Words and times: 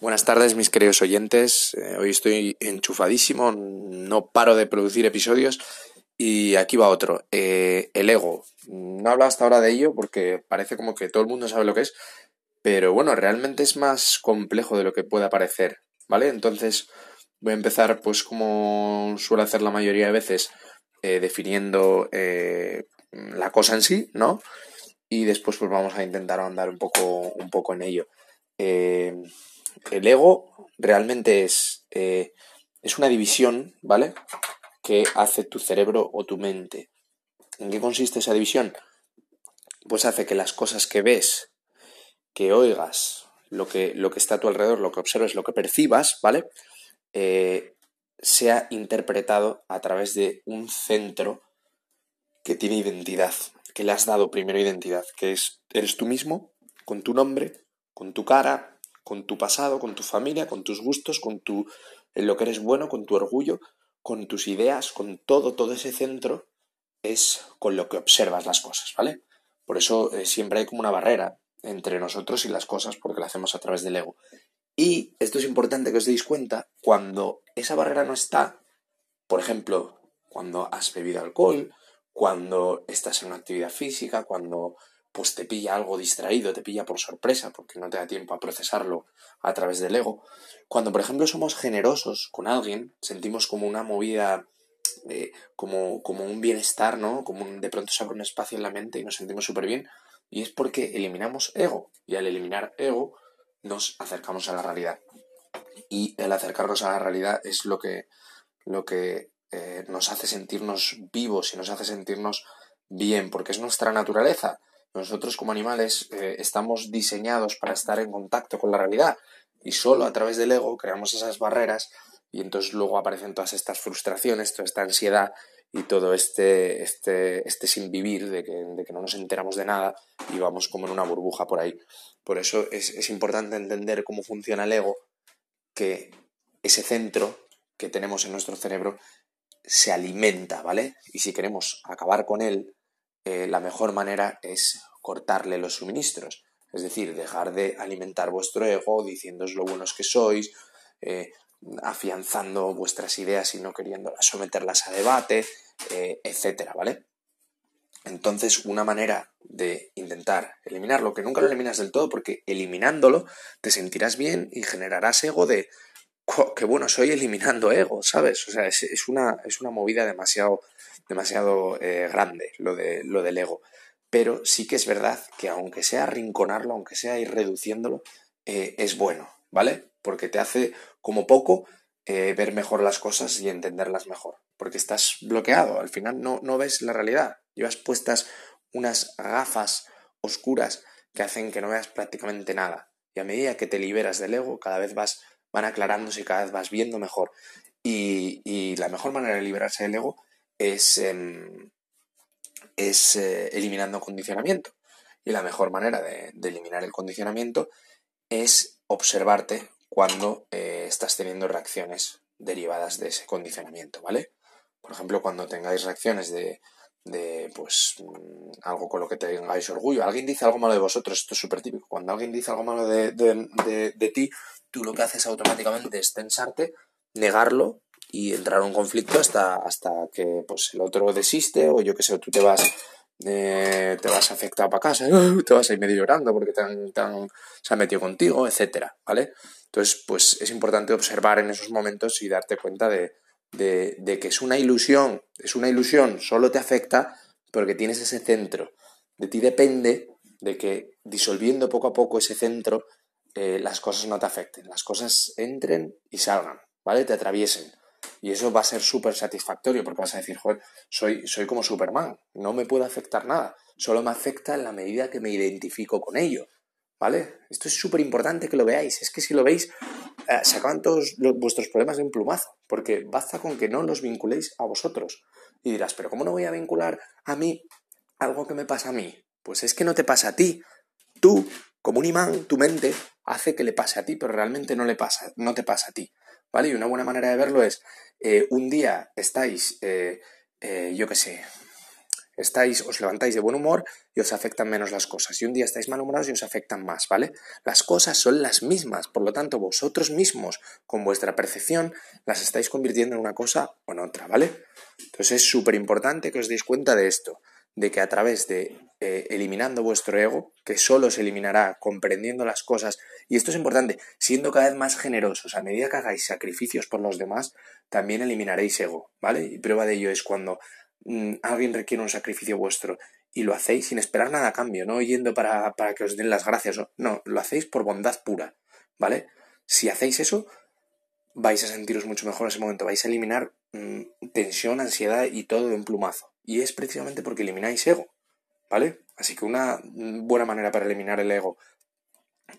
Buenas 0.00 0.24
tardes, 0.24 0.54
mis 0.54 0.70
queridos 0.70 1.02
oyentes. 1.02 1.74
Eh, 1.74 1.96
hoy 1.98 2.08
estoy 2.08 2.56
enchufadísimo, 2.60 3.52
no 3.52 4.30
paro 4.30 4.56
de 4.56 4.64
producir 4.66 5.04
episodios 5.04 5.58
y 6.16 6.56
aquí 6.56 6.78
va 6.78 6.88
otro. 6.88 7.26
Eh, 7.30 7.90
el 7.92 8.08
ego. 8.08 8.46
No 8.66 9.10
he 9.10 9.12
hablado 9.12 9.28
hasta 9.28 9.44
ahora 9.44 9.60
de 9.60 9.72
ello 9.72 9.92
porque 9.94 10.42
parece 10.48 10.78
como 10.78 10.94
que 10.94 11.10
todo 11.10 11.22
el 11.22 11.28
mundo 11.28 11.48
sabe 11.48 11.66
lo 11.66 11.74
que 11.74 11.82
es, 11.82 11.92
pero 12.62 12.94
bueno, 12.94 13.14
realmente 13.14 13.62
es 13.62 13.76
más 13.76 14.18
complejo 14.22 14.78
de 14.78 14.84
lo 14.84 14.94
que 14.94 15.04
pueda 15.04 15.28
parecer, 15.28 15.80
¿vale? 16.08 16.28
Entonces 16.28 16.88
voy 17.40 17.50
a 17.50 17.56
empezar, 17.56 18.00
pues 18.00 18.22
como 18.22 19.16
suelo 19.18 19.42
hacer 19.42 19.60
la 19.60 19.70
mayoría 19.70 20.06
de 20.06 20.12
veces, 20.12 20.48
eh, 21.02 21.20
definiendo 21.20 22.08
la 23.12 23.50
cosa 23.52 23.74
en 23.74 23.82
sí, 23.82 24.10
¿no? 24.14 24.40
Y 25.10 25.26
después 25.26 25.58
pues 25.58 25.70
vamos 25.70 25.94
a 25.94 26.04
intentar 26.04 26.40
andar 26.40 26.70
un 26.70 26.78
poco, 26.78 27.34
un 27.34 27.50
poco 27.50 27.74
en 27.74 27.82
ello. 27.82 28.06
El 29.90 30.06
ego 30.06 30.68
realmente 30.78 31.44
es, 31.44 31.86
eh, 31.90 32.32
es 32.82 32.98
una 32.98 33.08
división, 33.08 33.76
¿vale? 33.82 34.14
Que 34.82 35.04
hace 35.14 35.44
tu 35.44 35.58
cerebro 35.58 36.10
o 36.12 36.24
tu 36.24 36.38
mente. 36.38 36.90
¿En 37.58 37.70
qué 37.70 37.80
consiste 37.80 38.20
esa 38.20 38.32
división? 38.32 38.74
Pues 39.88 40.04
hace 40.04 40.26
que 40.26 40.34
las 40.34 40.52
cosas 40.52 40.86
que 40.86 41.02
ves, 41.02 41.52
que 42.32 42.52
oigas, 42.52 43.26
lo 43.50 43.68
que, 43.68 43.92
lo 43.94 44.10
que 44.10 44.18
está 44.18 44.36
a 44.36 44.40
tu 44.40 44.48
alrededor, 44.48 44.78
lo 44.78 44.92
que 44.92 45.00
observes, 45.00 45.34
lo 45.34 45.42
que 45.42 45.52
percibas, 45.52 46.18
¿vale? 46.22 46.44
Eh, 47.12 47.74
sea 48.18 48.66
interpretado 48.70 49.64
a 49.68 49.80
través 49.80 50.14
de 50.14 50.42
un 50.44 50.68
centro 50.68 51.42
que 52.44 52.54
tiene 52.54 52.76
identidad, 52.76 53.34
que 53.74 53.84
le 53.84 53.92
has 53.92 54.06
dado 54.06 54.30
primero 54.30 54.58
identidad, 54.58 55.04
que 55.16 55.32
es, 55.32 55.62
eres 55.70 55.96
tú 55.96 56.06
mismo, 56.06 56.52
con 56.84 57.02
tu 57.02 57.14
nombre, 57.14 57.66
con 57.92 58.12
tu 58.12 58.24
cara, 58.24 58.79
con 59.02 59.26
tu 59.26 59.38
pasado, 59.38 59.78
con 59.78 59.94
tu 59.94 60.02
familia, 60.02 60.46
con 60.46 60.64
tus 60.64 60.80
gustos, 60.80 61.20
con 61.20 61.40
tu, 61.40 61.66
en 62.14 62.26
lo 62.26 62.36
que 62.36 62.44
eres 62.44 62.62
bueno, 62.62 62.88
con 62.88 63.06
tu 63.06 63.14
orgullo, 63.14 63.60
con 64.02 64.26
tus 64.26 64.48
ideas, 64.48 64.92
con 64.92 65.18
todo, 65.18 65.54
todo 65.54 65.72
ese 65.72 65.92
centro 65.92 66.46
es 67.02 67.46
con 67.58 67.76
lo 67.76 67.88
que 67.88 67.96
observas 67.96 68.46
las 68.46 68.60
cosas, 68.60 68.92
¿vale? 68.96 69.22
Por 69.64 69.78
eso 69.78 70.12
eh, 70.12 70.26
siempre 70.26 70.60
hay 70.60 70.66
como 70.66 70.80
una 70.80 70.90
barrera 70.90 71.38
entre 71.62 72.00
nosotros 72.00 72.44
y 72.44 72.48
las 72.48 72.66
cosas 72.66 72.96
porque 72.96 73.20
lo 73.20 73.26
hacemos 73.26 73.54
a 73.54 73.58
través 73.58 73.82
del 73.82 73.96
ego. 73.96 74.16
Y 74.76 75.16
esto 75.18 75.38
es 75.38 75.44
importante 75.44 75.92
que 75.92 75.98
os 75.98 76.06
deis 76.06 76.24
cuenta, 76.24 76.70
cuando 76.80 77.42
esa 77.54 77.74
barrera 77.74 78.04
no 78.04 78.14
está, 78.14 78.62
por 79.26 79.40
ejemplo, 79.40 80.00
cuando 80.28 80.68
has 80.72 80.94
bebido 80.94 81.20
alcohol, 81.20 81.74
cuando 82.12 82.84
estás 82.88 83.22
en 83.22 83.28
una 83.28 83.36
actividad 83.36 83.70
física, 83.70 84.24
cuando 84.24 84.76
pues 85.12 85.34
te 85.34 85.44
pilla 85.44 85.74
algo 85.74 85.98
distraído, 85.98 86.52
te 86.52 86.62
pilla 86.62 86.84
por 86.84 86.98
sorpresa, 86.98 87.50
porque 87.50 87.80
no 87.80 87.90
te 87.90 87.96
da 87.96 88.06
tiempo 88.06 88.34
a 88.34 88.40
procesarlo 88.40 89.06
a 89.40 89.52
través 89.54 89.80
del 89.80 89.96
ego. 89.96 90.22
Cuando, 90.68 90.92
por 90.92 91.00
ejemplo, 91.00 91.26
somos 91.26 91.56
generosos 91.56 92.28
con 92.30 92.46
alguien, 92.46 92.94
sentimos 93.00 93.46
como 93.46 93.66
una 93.66 93.82
movida, 93.82 94.46
eh, 95.08 95.32
como, 95.56 96.02
como 96.02 96.24
un 96.24 96.40
bienestar, 96.40 96.98
¿no? 96.98 97.24
Como 97.24 97.44
de 97.44 97.70
pronto 97.70 97.92
se 97.92 98.04
abre 98.04 98.14
un 98.14 98.20
espacio 98.20 98.56
en 98.56 98.62
la 98.62 98.70
mente 98.70 98.98
y 98.98 99.04
nos 99.04 99.16
sentimos 99.16 99.44
súper 99.44 99.66
bien. 99.66 99.88
Y 100.28 100.42
es 100.42 100.50
porque 100.50 100.96
eliminamos 100.96 101.50
ego. 101.56 101.90
Y 102.06 102.14
al 102.14 102.26
eliminar 102.26 102.72
ego, 102.78 103.16
nos 103.62 103.96
acercamos 103.98 104.48
a 104.48 104.54
la 104.54 104.62
realidad. 104.62 105.00
Y 105.88 106.14
el 106.18 106.30
acercarnos 106.30 106.82
a 106.82 106.92
la 106.92 107.00
realidad 107.00 107.40
es 107.42 107.64
lo 107.64 107.80
que, 107.80 108.06
lo 108.64 108.84
que 108.84 109.32
eh, 109.50 109.84
nos 109.88 110.12
hace 110.12 110.28
sentirnos 110.28 110.98
vivos 111.12 111.52
y 111.52 111.56
nos 111.56 111.68
hace 111.68 111.84
sentirnos 111.84 112.44
bien, 112.88 113.30
porque 113.30 113.50
es 113.50 113.58
nuestra 113.58 113.92
naturaleza 113.92 114.60
nosotros 114.94 115.36
como 115.36 115.52
animales 115.52 116.08
eh, 116.12 116.36
estamos 116.38 116.90
diseñados 116.90 117.56
para 117.56 117.74
estar 117.74 117.98
en 117.98 118.10
contacto 118.10 118.58
con 118.58 118.70
la 118.70 118.78
realidad 118.78 119.16
y 119.62 119.72
solo 119.72 120.04
a 120.04 120.12
través 120.12 120.36
del 120.36 120.52
ego 120.52 120.76
creamos 120.76 121.14
esas 121.14 121.38
barreras 121.38 121.90
y 122.32 122.40
entonces 122.40 122.72
luego 122.72 122.98
aparecen 122.98 123.34
todas 123.34 123.52
estas 123.52 123.80
frustraciones, 123.80 124.54
toda 124.54 124.64
esta 124.64 124.82
ansiedad 124.82 125.32
y 125.72 125.84
todo 125.84 126.14
este, 126.14 126.82
este, 126.82 127.46
este 127.46 127.66
sin 127.66 127.90
vivir 127.90 128.28
de 128.30 128.42
que, 128.42 128.52
de 128.52 128.84
que, 128.84 128.92
no 128.92 129.00
nos 129.00 129.14
enteramos 129.14 129.56
de 129.56 129.64
nada 129.64 129.94
y 130.32 130.38
vamos 130.38 130.68
como 130.68 130.86
en 130.86 130.92
una 130.92 131.04
burbuja 131.04 131.46
por 131.46 131.60
ahí. 131.60 131.78
Por 132.24 132.38
eso 132.38 132.66
es, 132.72 132.90
es 132.90 133.10
importante 133.10 133.56
entender 133.56 134.02
cómo 134.04 134.22
funciona 134.22 134.64
el 134.64 134.72
ego, 134.72 134.96
que 135.74 136.10
ese 136.62 136.82
centro 136.82 137.38
que 137.76 137.88
tenemos 137.88 138.24
en 138.24 138.32
nuestro 138.32 138.56
cerebro 138.56 138.98
se 139.64 139.92
alimenta, 139.92 140.62
¿vale? 140.62 140.94
Y 141.12 141.20
si 141.20 141.32
queremos 141.32 141.80
acabar 141.84 142.26
con 142.26 142.42
él, 142.42 142.74
eh, 143.24 143.46
la 143.46 143.60
mejor 143.60 143.92
manera 143.92 144.38
es 144.42 144.80
cortarle 145.00 145.58
los 145.58 145.74
suministros. 145.74 146.44
Es 146.72 146.82
decir, 146.82 147.14
dejar 147.14 147.52
de 147.52 147.76
alimentar 147.78 148.30
vuestro 148.30 148.64
ego 148.64 149.02
diciéndoos 149.04 149.54
lo 149.54 149.64
buenos 149.64 149.92
que 149.92 150.04
sois, 150.04 150.52
eh, 151.00 151.32
afianzando 151.82 152.74
vuestras 152.74 153.18
ideas 153.18 153.54
y 153.54 153.60
no 153.60 153.72
queriendo 153.72 154.14
someterlas 154.20 154.86
a 154.86 154.92
debate, 154.92 155.44
eh, 155.90 156.20
etcétera, 156.22 156.72
¿vale? 156.74 157.04
Entonces, 158.04 158.64
una 158.64 158.84
manera 158.84 159.30
de 159.40 159.92
intentar 159.94 160.54
eliminarlo, 160.64 161.12
que 161.12 161.22
nunca 161.22 161.40
lo 161.40 161.48
eliminas 161.48 161.78
del 161.78 161.92
todo, 161.92 162.08
porque 162.08 162.42
eliminándolo 162.46 163.26
te 163.60 163.70
sentirás 163.70 164.16
bien 164.16 164.48
y 164.52 164.62
generarás 164.62 165.22
ego 165.24 165.46
de 165.46 165.68
que 166.56 166.64
bueno 166.64 166.88
soy 166.88 167.10
eliminando 167.10 167.72
ego, 167.72 168.02
¿sabes? 168.02 168.46
O 168.48 168.52
sea, 168.52 168.66
es, 168.66 169.08
una, 169.08 169.38
es 169.44 169.60
una 169.60 169.70
movida 169.70 170.06
demasiado 170.06 170.62
demasiado 171.08 171.76
eh, 171.82 172.08
grande 172.10 172.52
lo, 172.58 172.76
de, 172.76 173.02
lo 173.04 173.22
del 173.22 173.36
ego. 173.36 173.60
Pero 174.10 174.44
sí 174.44 174.66
que 174.66 174.76
es 174.76 174.86
verdad 174.86 175.20
que 175.38 175.48
aunque 175.48 175.82
sea 175.82 176.06
rinconarlo, 176.06 176.72
aunque 176.72 176.96
sea 176.96 177.18
ir 177.18 177.32
reduciéndolo, 177.32 178.02
eh, 178.46 178.74
es 178.78 178.96
bueno, 178.96 179.28
¿vale? 179.50 179.90
Porque 180.02 180.28
te 180.28 180.38
hace 180.38 180.72
como 181.00 181.26
poco 181.26 181.68
eh, 182.06 182.34
ver 182.36 182.52
mejor 182.52 182.82
las 182.82 182.98
cosas 182.98 183.38
y 183.40 183.48
entenderlas 183.48 184.06
mejor. 184.06 184.36
Porque 184.56 184.78
estás 184.78 185.18
bloqueado, 185.20 185.80
al 185.80 185.88
final 185.88 186.20
no, 186.20 186.40
no 186.42 186.58
ves 186.58 186.80
la 186.80 186.92
realidad. 186.92 187.38
Llevas 187.54 187.76
puestas 187.76 188.28
unas 188.72 189.14
gafas 189.18 189.86
oscuras 190.20 190.84
que 191.14 191.22
hacen 191.22 191.50
que 191.52 191.60
no 191.60 191.68
veas 191.68 191.88
prácticamente 191.88 192.54
nada. 192.54 192.90
Y 193.14 193.20
a 193.20 193.24
medida 193.24 193.56
que 193.56 193.66
te 193.66 193.78
liberas 193.78 194.18
del 194.18 194.34
ego, 194.34 194.60
cada 194.60 194.78
vez 194.78 194.94
vas, 194.94 195.20
van 195.52 195.64
aclarándose 195.64 196.20
y 196.20 196.24
cada 196.24 196.42
vez 196.42 196.52
vas 196.52 196.70
viendo 196.70 196.98
mejor. 196.98 197.32
Y, 197.82 198.40
y 198.44 198.76
la 198.76 198.88
mejor 198.88 199.12
manera 199.12 199.36
de 199.36 199.42
liberarse 199.42 199.84
del 199.84 199.94
ego 199.94 200.16
es, 200.60 200.98
em, 200.98 201.70
es 202.76 203.16
eh, 203.16 203.48
eliminando 203.48 204.00
condicionamiento. 204.00 204.72
Y 205.24 205.32
la 205.32 205.42
mejor 205.42 205.70
manera 205.70 206.00
de, 206.02 206.32
eliminar 206.42 206.84
el 206.84 206.92
condicionamiento 206.92 207.68
es 208.28 208.78
observarte 208.86 209.68
cuando 209.88 210.46
eh, 210.50 210.84
estás 210.86 211.16
teniendo 211.16 211.48
reacciones 211.48 212.20
derivadas 212.38 212.98
de 212.98 213.08
ese 213.08 213.26
condicionamiento, 213.26 214.00
¿vale? 214.02 214.32
Por 214.80 214.92
ejemplo, 214.92 215.20
cuando 215.20 215.46
tengáis 215.46 215.84
reacciones 215.84 216.30
de, 216.30 216.60
de 217.04 217.50
pues 217.54 217.94
mm, 217.98 218.50
algo 218.62 218.88
con 218.88 219.00
lo 219.00 219.08
que 219.08 219.16
tengáis 219.16 219.68
orgullo. 219.70 220.04
Alguien 220.04 220.26
dice 220.26 220.44
algo 220.44 220.58
malo 220.58 220.74
de 220.74 220.80
vosotros, 220.80 221.18
esto 221.18 221.34
es 221.34 221.40
súper 221.40 221.62
típico. 221.62 221.86
Cuando 221.88 222.12
alguien 222.12 222.32
dice 222.32 222.50
algo 222.50 222.64
malo 222.64 222.86
de, 222.86 223.12
de, 223.12 223.92
de, 223.96 224.08
ti, 224.10 224.30
tú 224.70 224.84
lo 224.84 224.92
que 224.92 225.02
haces 225.02 225.26
automáticamente 225.26 225.98
es 225.98 226.12
tensarte, 226.12 226.74
negarlo 227.14 227.80
y 228.08 228.34
entrar 228.34 228.60
en 228.60 228.68
un 228.68 228.72
conflicto 228.72 229.18
hasta, 229.18 229.56
hasta 229.56 229.90
que 230.12 230.44
pues, 230.46 230.70
el 230.74 230.80
otro 230.80 231.12
desiste 231.12 231.68
o 231.68 231.80
yo 231.80 231.94
que 231.94 232.02
sé, 232.02 232.18
tú 232.18 232.30
te 232.30 232.40
vas, 232.40 232.62
eh, 233.24 233.96
te 234.00 234.08
vas 234.08 234.30
afectado 234.30 234.68
para 234.68 234.80
casa, 234.80 235.06
te 235.46 235.54
vas 235.54 235.70
a 235.70 235.72
ir 235.72 235.78
medio 235.78 235.96
llorando 235.96 236.32
porque 236.32 236.52
te 236.52 236.62
se 237.62 237.74
han 237.74 237.78
metido 237.78 238.00
contigo, 238.00 238.46
etcétera, 238.46 238.96
¿vale? 239.06 239.32
Entonces, 239.66 240.02
pues 240.06 240.40
es 240.40 240.50
importante 240.50 240.92
observar 240.92 241.38
en 241.38 241.50
esos 241.50 241.70
momentos 241.70 242.20
y 242.22 242.28
darte 242.28 242.56
cuenta 242.56 242.88
de, 242.88 243.12
de, 243.52 243.96
de, 243.98 244.18
que 244.18 244.28
es 244.28 244.42
una 244.42 244.58
ilusión, 244.58 245.22
es 245.38 245.54
una 245.54 245.68
ilusión, 245.68 246.20
solo 246.20 246.50
te 246.50 246.58
afecta 246.58 247.16
porque 247.52 247.74
tienes 247.74 248.00
ese 248.00 248.18
centro. 248.18 248.72
De 249.16 249.28
ti 249.28 249.40
depende 249.40 250.08
de 250.40 250.56
que 250.56 250.92
disolviendo 251.04 251.68
poco 251.68 251.88
a 251.88 251.92
poco 251.92 252.18
ese 252.18 252.34
centro, 252.34 252.84
eh, 253.34 253.58
las 253.60 253.80
cosas 253.80 254.06
no 254.08 254.18
te 254.18 254.26
afecten, 254.26 254.66
las 254.66 254.82
cosas 254.82 255.34
entren 255.36 255.94
y 256.10 256.18
salgan, 256.18 256.60
¿vale? 256.84 257.04
Te 257.04 257.12
atraviesen. 257.12 257.70
Y 258.22 258.32
eso 258.32 258.50
va 258.50 258.60
a 258.60 258.64
ser 258.64 258.80
súper 258.80 259.14
satisfactorio 259.14 259.84
porque 259.84 260.02
vas 260.02 260.14
a 260.14 260.18
decir, 260.18 260.36
joder, 260.36 260.60
soy, 260.88 261.26
soy 261.26 261.46
como 261.46 261.62
Superman, 261.62 262.18
no 262.34 262.52
me 262.52 262.66
puede 262.66 262.84
afectar 262.84 263.26
nada, 263.26 263.56
solo 263.76 264.02
me 264.02 264.10
afecta 264.10 264.54
en 264.54 264.64
la 264.64 264.72
medida 264.72 265.10
que 265.10 265.20
me 265.20 265.30
identifico 265.30 266.00
con 266.00 266.16
ello. 266.16 266.48
¿Vale? 266.98 267.38
Esto 267.48 267.68
es 267.68 267.74
súper 267.74 268.00
importante 268.00 268.50
que 268.50 268.58
lo 268.58 268.66
veáis. 268.66 269.00
Es 269.00 269.10
que 269.10 269.22
si 269.22 269.32
lo 269.32 269.42
veis, 269.42 269.70
se 270.42 270.56
acaban 270.58 270.82
todos 270.82 271.16
vuestros 271.36 271.68
problemas 271.68 271.96
de 271.96 272.04
un 272.04 272.10
plumazo, 272.10 272.56
porque 272.66 273.04
basta 273.06 273.38
con 273.38 273.58
que 273.58 273.68
no 273.68 273.82
los 273.82 274.00
vinculéis 274.00 274.54
a 274.58 274.64
vosotros. 274.64 275.22
Y 275.62 275.72
dirás, 275.72 275.94
pero 275.94 276.08
¿cómo 276.08 276.24
no 276.24 276.30
voy 276.30 276.44
a 276.44 276.50
vincular 276.50 277.00
a 277.24 277.36
mí 277.36 277.62
algo 278.18 278.46
que 278.46 278.54
me 278.54 278.64
pasa 278.64 278.90
a 278.90 278.92
mí? 278.92 279.14
Pues 279.42 279.64
es 279.64 279.74
que 279.74 279.84
no 279.84 279.94
te 279.94 280.04
pasa 280.04 280.28
a 280.28 280.36
ti. 280.36 280.62
Tú, 281.20 281.46
como 281.82 281.98
un 281.98 282.04
imán, 282.06 282.44
tu 282.44 282.56
mente 282.56 282.94
hace 283.24 283.54
que 283.54 283.64
le 283.64 283.72
pase 283.72 284.00
a 284.00 284.04
ti, 284.04 284.16
pero 284.16 284.32
realmente 284.32 284.76
no 284.76 284.84
le 284.84 284.96
pasa, 284.96 285.32
no 285.36 285.54
te 285.54 285.62
pasa 285.62 285.86
a 285.90 285.92
ti. 285.92 286.12
¿vale? 286.52 286.68
Y 286.68 286.74
una 286.74 286.86
buena 286.86 287.04
manera 287.04 287.30
de 287.30 287.36
verlo 287.36 287.62
es, 287.62 287.82
eh, 288.20 288.46
un 288.50 288.68
día 288.70 289.10
estáis, 289.16 289.78
eh, 289.82 290.20
eh, 290.60 290.92
yo 290.96 291.06
qué 291.06 291.14
sé, 291.14 291.44
estáis, 292.40 292.82
os 292.82 293.00
levantáis 293.00 293.34
de 293.34 293.40
buen 293.40 293.54
humor 293.54 293.84
y 294.14 294.20
os 294.20 294.32
afectan 294.32 294.68
menos 294.68 294.90
las 294.90 295.06
cosas. 295.06 295.40
Y 295.40 295.44
un 295.44 295.52
día 295.52 295.64
estáis 295.64 295.88
malhumorados 295.88 296.28
y 296.28 296.32
os 296.32 296.42
afectan 296.42 296.84
más, 296.84 297.06
¿vale? 297.08 297.32
Las 297.64 297.82
cosas 297.82 298.16
son 298.16 298.42
las 298.42 298.62
mismas, 298.62 299.08
por 299.08 299.22
lo 299.22 299.32
tanto, 299.32 299.58
vosotros 299.58 300.10
mismos, 300.10 300.60
con 300.86 301.04
vuestra 301.04 301.36
percepción, 301.36 301.92
las 302.26 302.42
estáis 302.42 302.68
convirtiendo 302.68 303.14
en 303.14 303.20
una 303.20 303.34
cosa 303.34 303.70
o 303.86 303.92
en 303.92 304.00
otra, 304.00 304.26
¿vale? 304.26 304.64
Entonces 304.98 305.42
es 305.42 305.48
súper 305.48 305.74
importante 305.74 306.32
que 306.32 306.38
os 306.38 306.48
deis 306.48 306.64
cuenta 306.64 306.96
de 306.96 307.06
esto 307.06 307.40
de 307.76 307.90
que 307.90 308.00
a 308.00 308.08
través 308.08 308.48
de 308.48 308.76
eh, 309.00 309.26
eliminando 309.30 309.82
vuestro 309.82 310.18
ego, 310.18 310.52
que 310.64 310.76
solo 310.76 311.10
se 311.10 311.22
eliminará 311.22 311.78
comprendiendo 311.80 312.44
las 312.44 312.62
cosas, 312.62 312.98
y 313.28 313.36
esto 313.36 313.50
es 313.50 313.56
importante, 313.56 313.98
siendo 314.18 314.50
cada 314.50 314.68
vez 314.68 314.76
más 314.76 314.98
generosos, 314.98 315.54
a 315.54 315.62
medida 315.62 315.88
que 315.88 315.96
hagáis 315.96 316.26
sacrificios 316.26 316.86
por 316.86 317.00
los 317.00 317.16
demás, 317.16 317.54
también 317.88 318.20
eliminaréis 318.20 318.78
ego, 318.80 319.10
¿vale? 319.20 319.44
Y 319.44 319.58
prueba 319.58 319.86
de 319.86 319.94
ello 319.94 320.10
es 320.10 320.22
cuando 320.22 320.58
alguien 321.42 321.74
requiere 321.74 322.02
un 322.02 322.08
sacrificio 322.08 322.58
vuestro 322.58 322.98
y 323.32 323.44
lo 323.44 323.54
hacéis 323.54 323.88
sin 323.88 323.98
esperar 323.98 324.30
nada 324.30 324.48
a 324.48 324.52
cambio, 324.52 324.86
no 324.86 325.00
yendo 325.00 325.34
para, 325.34 325.72
para 325.74 325.94
que 325.94 326.04
os 326.04 326.16
den 326.16 326.30
las 326.30 326.44
gracias, 326.44 326.80
no, 326.96 327.22
lo 327.24 327.40
hacéis 327.40 327.66
por 327.66 327.84
bondad 327.84 328.22
pura, 328.24 328.56
¿vale? 328.98 329.28
Si 329.66 329.88
hacéis 329.88 330.20
eso, 330.20 330.46
vais 331.34 331.62
a 331.62 331.68
sentiros 331.68 332.06
mucho 332.06 332.26
mejor 332.26 332.46
en 332.46 332.48
ese 332.48 332.58
momento, 332.58 332.84
vais 332.84 333.04
a 333.04 333.08
eliminar 333.08 333.52
mm, 333.72 334.30
tensión, 334.32 334.80
ansiedad 334.80 335.24
y 335.24 335.44
todo 335.44 335.68
de 335.68 335.74
un 335.74 335.84
plumazo. 335.84 336.32
Y 336.44 336.60
es 336.60 336.72
precisamente 336.72 337.22
porque 337.22 337.42
elimináis 337.42 337.86
ego, 337.86 338.08
¿vale? 338.68 339.00
Así 339.16 339.36
que 339.36 339.44
una 339.44 339.80
buena 339.84 340.44
manera 340.44 340.72
para 340.72 340.86
eliminar 340.86 341.20
el 341.20 341.30
ego 341.30 341.56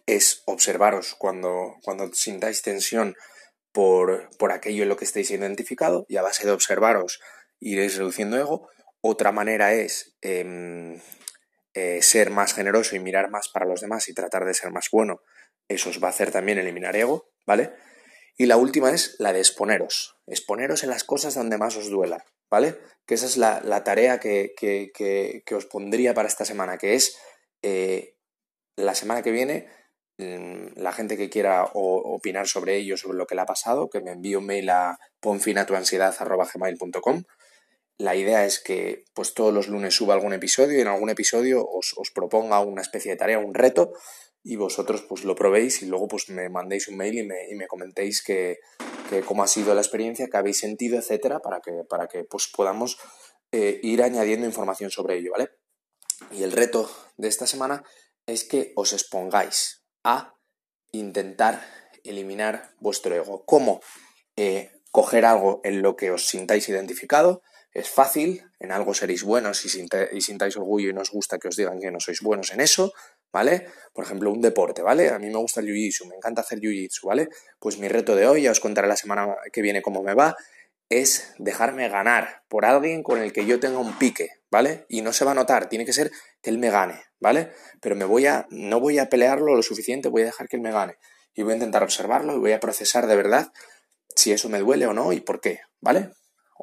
es 0.06 0.44
observaros 0.46 1.16
cuando, 1.16 1.76
cuando 1.84 2.14
sintáis 2.14 2.62
tensión 2.62 3.16
por, 3.74 4.30
por 4.38 4.52
aquello 4.52 4.84
en 4.84 4.90
lo 4.90 4.96
que 4.96 5.06
estéis 5.06 5.32
identificado 5.32 6.06
y 6.08 6.18
a 6.18 6.22
base 6.22 6.46
de 6.46 6.52
observaros 6.52 7.20
iréis 7.62 7.98
reduciendo 7.98 8.38
ego. 8.38 8.69
Otra 9.00 9.31
manera 9.31 9.74
es 9.74 10.18
em, 10.22 11.00
eh, 11.74 12.02
ser 12.02 12.30
más 12.30 12.54
generoso 12.54 12.98
y 12.98 13.00
mirar 13.00 13.30
más 13.30 13.48
para 13.48 13.66
los 13.66 13.80
demás 13.80 14.10
y 14.10 14.13
tratar 14.13 14.44
de 14.44 14.54
ser 14.54 14.72
más 14.72 14.90
bueno. 14.92 15.22
Eso 15.69 15.90
os 15.90 16.04
va 16.04 16.08
a 16.08 16.12
hacer 16.12 16.31
también 16.31 16.58
eliminar 16.58 16.98
ego, 16.98 17.30
¿vale? 17.46 17.72
Y 18.38 18.48
la 18.48 18.58
última 18.58 18.92
es 18.92 19.16
la 19.19 19.31
de 19.31 19.40
exponeros. 19.40 20.18
Exponeros 20.28 20.84
en 20.84 20.90
las 20.90 21.06
cosas 21.06 21.36
donde 21.36 21.58
más 21.58 21.78
os 21.78 21.90
duela. 21.90 22.25
¿vale? 22.52 22.78
Que 23.08 23.16
esa 23.16 23.25
es 23.25 23.38
la, 23.38 23.84
tarea 23.84 24.19
que, 24.19 24.54
os 25.56 25.66
pondría 25.66 26.14
para 26.14 26.28
esta 26.28 26.46
semana, 26.46 26.78
que 26.78 26.94
es 26.94 27.18
eh, 27.64 28.18
la 28.75 28.94
semana 28.94 29.24
que 29.24 29.31
viene, 29.31 29.68
mm, 30.18 30.74
la 30.75 30.92
gente 30.92 31.18
que 31.18 31.30
quiera 31.30 31.68
opinar 31.74 32.48
sobre 32.48 32.75
ello, 32.75 32.98
sobre 32.98 33.18
lo 33.18 33.25
que 33.25 33.36
le 33.36 33.42
ha 33.42 33.46
pasado, 33.46 33.90
que 33.90 34.02
me 34.02 34.12
envíe 34.12 34.36
un 34.36 34.46
mail 34.46 34.69
a 34.69 35.00
ponfinatuansiedad.gmail.com. 35.22 37.24
La 38.01 38.15
idea 38.15 38.45
es 38.45 38.59
que 38.59 39.06
pues 39.13 39.36
todos 39.36 39.53
los 39.53 39.68
lunes 39.68 39.94
suba 39.94 40.15
algún 40.15 40.33
episodio 40.33 40.75
y 40.75 40.81
en 40.81 40.88
algún 40.88 41.12
episodio 41.12 41.63
os, 41.63 41.94
os 41.98 42.09
proponga 42.09 42.59
una 42.59 42.81
especie 42.81 43.12
de 43.12 43.18
tarea, 43.18 43.38
un 43.38 43.53
reto, 43.53 43.94
y 44.44 44.56
vosotros 44.56 45.03
pues 45.03 45.24
lo 45.24 45.36
probéis 45.36 45.83
y 45.83 45.86
luego 45.86 46.07
pues 46.07 46.27
me 46.30 46.50
mandéis 46.50 46.88
un 46.88 46.98
mail 46.98 47.19
y 47.19 47.24
me, 47.24 47.48
y 47.51 47.53
me 47.53 47.68
comentéis 47.68 48.24
que, 48.24 48.57
cómo 49.27 49.44
ha 49.44 49.48
sido 49.48 49.75
la 49.75 49.81
experiencia, 49.81 50.27
qué 50.31 50.38
habéis 50.38 50.57
sentido, 50.57 50.98
etcétera, 50.98 51.42
para 51.42 51.62
que, 51.62 51.83
para 51.88 52.07
que 52.07 52.24
pues 52.24 52.48
podamos 52.48 52.98
eh, 53.51 53.80
ir 53.83 54.01
añadiendo 54.01 54.47
información 54.47 54.89
sobre 54.89 55.19
ello, 55.19 55.33
¿vale? 55.33 55.51
Y 56.31 56.42
el 56.42 56.54
reto 56.54 56.89
de 57.18 57.27
esta 57.27 57.45
semana 57.45 57.83
es 58.25 58.44
que 58.45 58.74
os 58.75 58.94
expongáis 58.94 59.83
a 60.04 60.39
intentar 60.92 61.63
eliminar 62.04 62.71
vuestro 62.80 63.13
ego. 63.13 63.45
¿Cómo? 63.45 63.80
Eh, 64.38 64.71
coger 64.89 65.25
algo 65.25 65.62
en 65.63 65.83
lo 65.83 65.95
que 65.95 66.09
os 66.09 66.25
sintáis 66.25 66.68
identificado. 66.68 67.44
Es 67.73 67.89
fácil, 67.89 68.44
en 68.59 68.71
algo 68.71 68.94
seréis 68.94 69.23
buenos 69.23 69.63
y, 69.65 69.69
sintáis 70.21 70.57
orgullo 70.57 70.89
y 70.89 70.94
no 70.94 71.01
os 71.01 71.12
gusta 71.12 71.38
que 71.38 71.47
os 71.47 71.56
digan 71.56 71.79
que 71.79 71.91
no 71.91 72.00
sois 72.00 72.21
buenos 72.21 72.51
en 72.51 72.62
eso. 72.62 72.91
¿vale? 73.31 73.68
Por 73.94 74.06
ejemplo, 74.06 74.31
un 74.31 74.41
deporte, 74.41 74.81
¿vale? 74.81 75.09
A 75.09 75.19
mí 75.19 75.27
me 75.29 75.38
gusta 75.38 75.62
el 75.62 75.68
jiu-jitsu, 75.68 76.07
me 76.07 76.15
encanta 76.15 76.41
hacer 76.41 76.59
jiu-jitsu, 76.59 77.06
¿vale? 77.06 77.29
Pues 77.59 77.77
mi 77.77 77.88
reto 77.88 78.15
de 78.15 78.27
hoy, 78.27 78.44
ya 78.44 78.51
os 78.51 78.59
contaré 78.59 78.88
la 78.88 78.97
semana 78.97 79.35
que 79.51 79.62
viene 79.62 79.81
cómo 79.81 80.03
me 80.03 80.13
va, 80.13 80.35
es 80.89 81.33
dejarme 81.38 81.88
ganar 81.88 82.44
por 82.50 82.65
alguien 82.65 83.03
con 83.03 83.21
el 83.21 83.31
que 83.31 83.45
yo 83.45 83.59
tenga 83.59 83.79
un 83.79 83.97
pique, 83.97 84.29
¿vale? 84.50 84.85
Y 84.89 85.01
no 85.01 85.13
se 85.13 85.23
va 85.23 85.31
a 85.31 85.35
notar, 85.35 85.69
tiene 85.69 85.85
que 85.85 85.94
ser 85.94 86.12
que 86.41 86.50
él 86.50 86.57
me 86.57 86.69
gane, 86.69 87.01
¿vale? 87.19 87.51
Pero 87.81 87.95
me 87.95 88.06
voy 88.06 88.25
a, 88.25 88.45
no 88.50 88.79
voy 88.79 89.00
a 89.00 89.09
pelearlo 89.09 89.56
lo 89.56 89.63
suficiente, 89.63 90.09
voy 90.09 90.23
a 90.23 90.25
dejar 90.25 90.47
que 90.47 90.57
él 90.57 90.62
me 90.62 90.71
gane. 90.71 90.97
Y 91.33 91.44
voy 91.44 91.53
a 91.53 91.56
intentar 91.56 91.83
observarlo 91.83 92.35
y 92.35 92.39
voy 92.39 92.51
a 92.51 92.59
procesar 92.59 93.07
de 93.07 93.15
verdad 93.15 93.53
si 94.13 94.33
eso 94.33 94.50
me 94.50 94.59
duele 94.59 94.85
o 94.88 94.94
no 94.94 95.13
y 95.13 95.21
por 95.21 95.39
qué, 95.39 95.62
¿vale? 95.79 96.12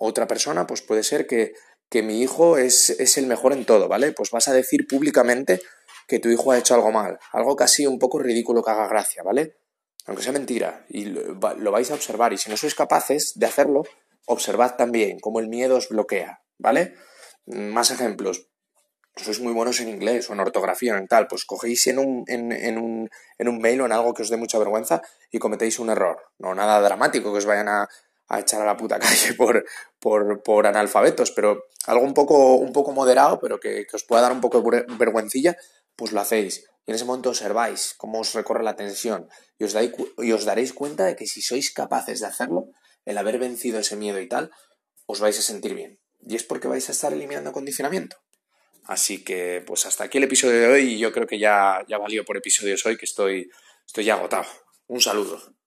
Otra 0.00 0.28
persona, 0.28 0.66
pues 0.66 0.80
puede 0.82 1.02
ser 1.02 1.26
que, 1.26 1.54
que 1.90 2.04
mi 2.04 2.22
hijo 2.22 2.56
es, 2.56 2.90
es 2.90 3.18
el 3.18 3.26
mejor 3.26 3.52
en 3.52 3.64
todo, 3.64 3.88
¿vale? 3.88 4.12
Pues 4.12 4.30
vas 4.30 4.46
a 4.46 4.52
decir 4.52 4.86
públicamente 4.86 5.60
que 6.06 6.20
tu 6.20 6.28
hijo 6.28 6.52
ha 6.52 6.58
hecho 6.58 6.74
algo 6.74 6.92
mal, 6.92 7.18
algo 7.32 7.56
casi 7.56 7.84
un 7.84 7.98
poco 7.98 8.20
ridículo 8.20 8.62
que 8.62 8.70
haga 8.70 8.86
gracia, 8.86 9.24
¿vale? 9.24 9.56
Aunque 10.06 10.22
sea 10.22 10.32
mentira, 10.32 10.86
y 10.88 11.06
lo, 11.06 11.70
vais 11.72 11.90
a 11.90 11.94
observar, 11.94 12.32
y 12.32 12.38
si 12.38 12.48
no 12.48 12.56
sois 12.56 12.76
capaces 12.76 13.32
de 13.34 13.46
hacerlo, 13.46 13.82
observad 14.26 14.76
también 14.76 15.18
cómo 15.18 15.40
el 15.40 15.48
miedo 15.48 15.76
os 15.76 15.88
bloquea, 15.88 16.42
¿vale? 16.58 16.94
Más 17.46 17.90
ejemplos. 17.90 18.48
Sois 19.16 19.40
muy 19.40 19.52
buenos 19.52 19.80
en 19.80 19.88
inglés 19.88 20.30
o 20.30 20.32
en 20.32 20.40
ortografía 20.40 20.94
o 20.94 20.96
en 20.96 21.08
tal, 21.08 21.26
pues 21.26 21.44
cogéis 21.44 21.88
en 21.88 21.98
un, 21.98 22.24
en, 22.28 22.78
un, 22.78 23.10
en 23.36 23.48
un 23.48 23.58
mail 23.58 23.80
o 23.80 23.86
en 23.86 23.92
algo 23.92 24.14
que 24.14 24.22
os 24.22 24.30
dé 24.30 24.36
mucha 24.36 24.58
vergüenza 24.58 25.02
y 25.32 25.40
cometéis 25.40 25.80
un 25.80 25.90
error. 25.90 26.22
No 26.38 26.54
nada 26.54 26.80
dramático 26.80 27.32
que 27.32 27.38
os 27.38 27.46
vayan 27.46 27.68
a, 27.68 27.88
echar 28.36 28.60
a 28.62 28.66
la 28.66 28.76
puta 28.76 28.98
calle 29.00 29.34
por, 29.34 29.64
por, 29.98 30.42
por, 30.42 30.66
analfabetos, 30.66 31.30
pero 31.30 31.64
algo 31.86 32.04
un 32.04 32.14
poco, 32.14 32.56
un 32.56 32.72
poco 32.72 32.92
moderado, 32.92 33.40
pero 33.40 33.58
que, 33.58 33.86
que, 33.86 33.96
os 33.96 34.04
pueda 34.04 34.22
dar 34.22 34.32
un 34.32 34.40
poco 34.40 34.60
de 34.60 34.84
vergüencilla, 34.98 35.56
pues 35.96 36.12
lo 36.12 36.20
hacéis. 36.20 36.64
Y 36.86 36.90
en 36.90 36.94
ese 36.94 37.04
momento 37.04 37.30
observáis 37.30 37.94
cómo 37.96 38.20
os 38.20 38.34
recorre 38.34 38.64
la 38.64 38.76
tensión 38.76 39.28
y 39.58 39.64
os, 39.64 39.74
y 40.18 40.32
os 40.32 40.44
daréis 40.44 40.72
cuenta 40.72 41.04
de 41.04 41.16
que 41.16 41.26
si 41.26 41.42
sois 41.42 41.72
capaces 41.72 42.20
de 42.20 42.26
hacerlo, 42.26 42.68
el 43.04 43.18
haber 43.18 43.38
vencido 43.38 43.78
ese 43.78 43.96
miedo 43.96 44.20
y 44.20 44.28
tal, 44.28 44.50
os 45.06 45.20
vais 45.20 45.38
a 45.38 45.42
sentir 45.42 45.74
bien. 45.74 45.98
Y 46.20 46.36
es 46.36 46.44
porque 46.44 46.68
vais 46.68 46.88
a 46.88 46.92
estar 46.92 47.12
eliminando 47.12 47.52
condicionamiento. 47.52 48.16
Así 48.84 49.22
que, 49.22 49.62
pues 49.66 49.84
hasta 49.84 50.04
aquí 50.04 50.16
el 50.16 50.24
episodio 50.24 50.60
de 50.60 50.66
hoy 50.66 50.94
y 50.94 50.98
yo 50.98 51.12
creo 51.12 51.26
que 51.26 51.38
ya, 51.38 51.84
ya 51.88 51.98
valió 51.98 52.24
por 52.24 52.38
episodios 52.38 52.84
hoy 52.86 52.96
que 52.96 53.04
estoy, 53.04 53.50
estoy 53.86 54.04
ya 54.04 54.14
agotado. 54.14 54.46
Un 54.86 55.00
saludo. 55.00 55.57